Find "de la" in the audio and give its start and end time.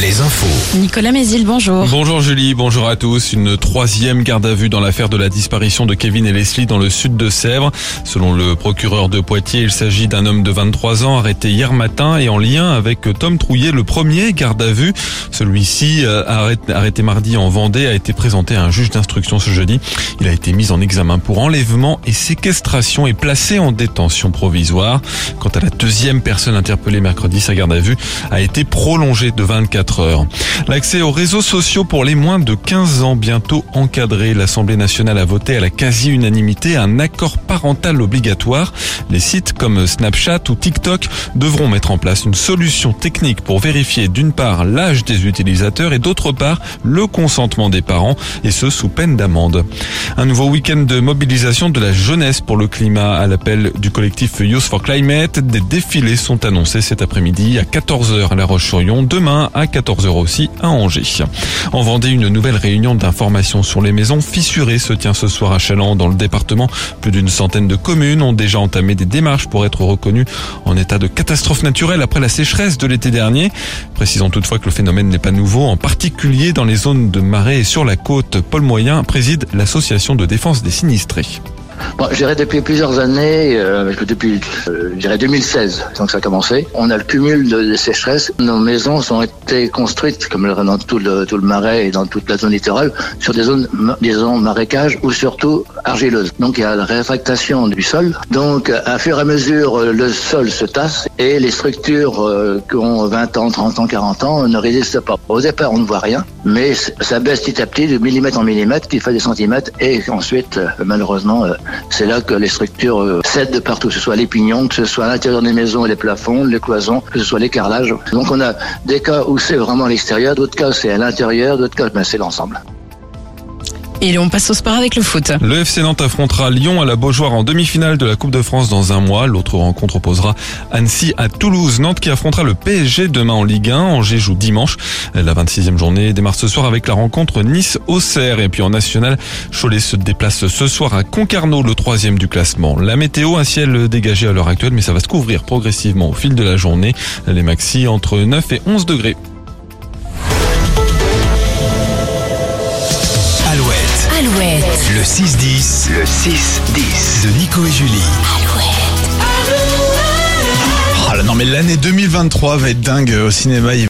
5.08-5.28, 51.70-51.92, 127.98-128.14, 146.36-146.56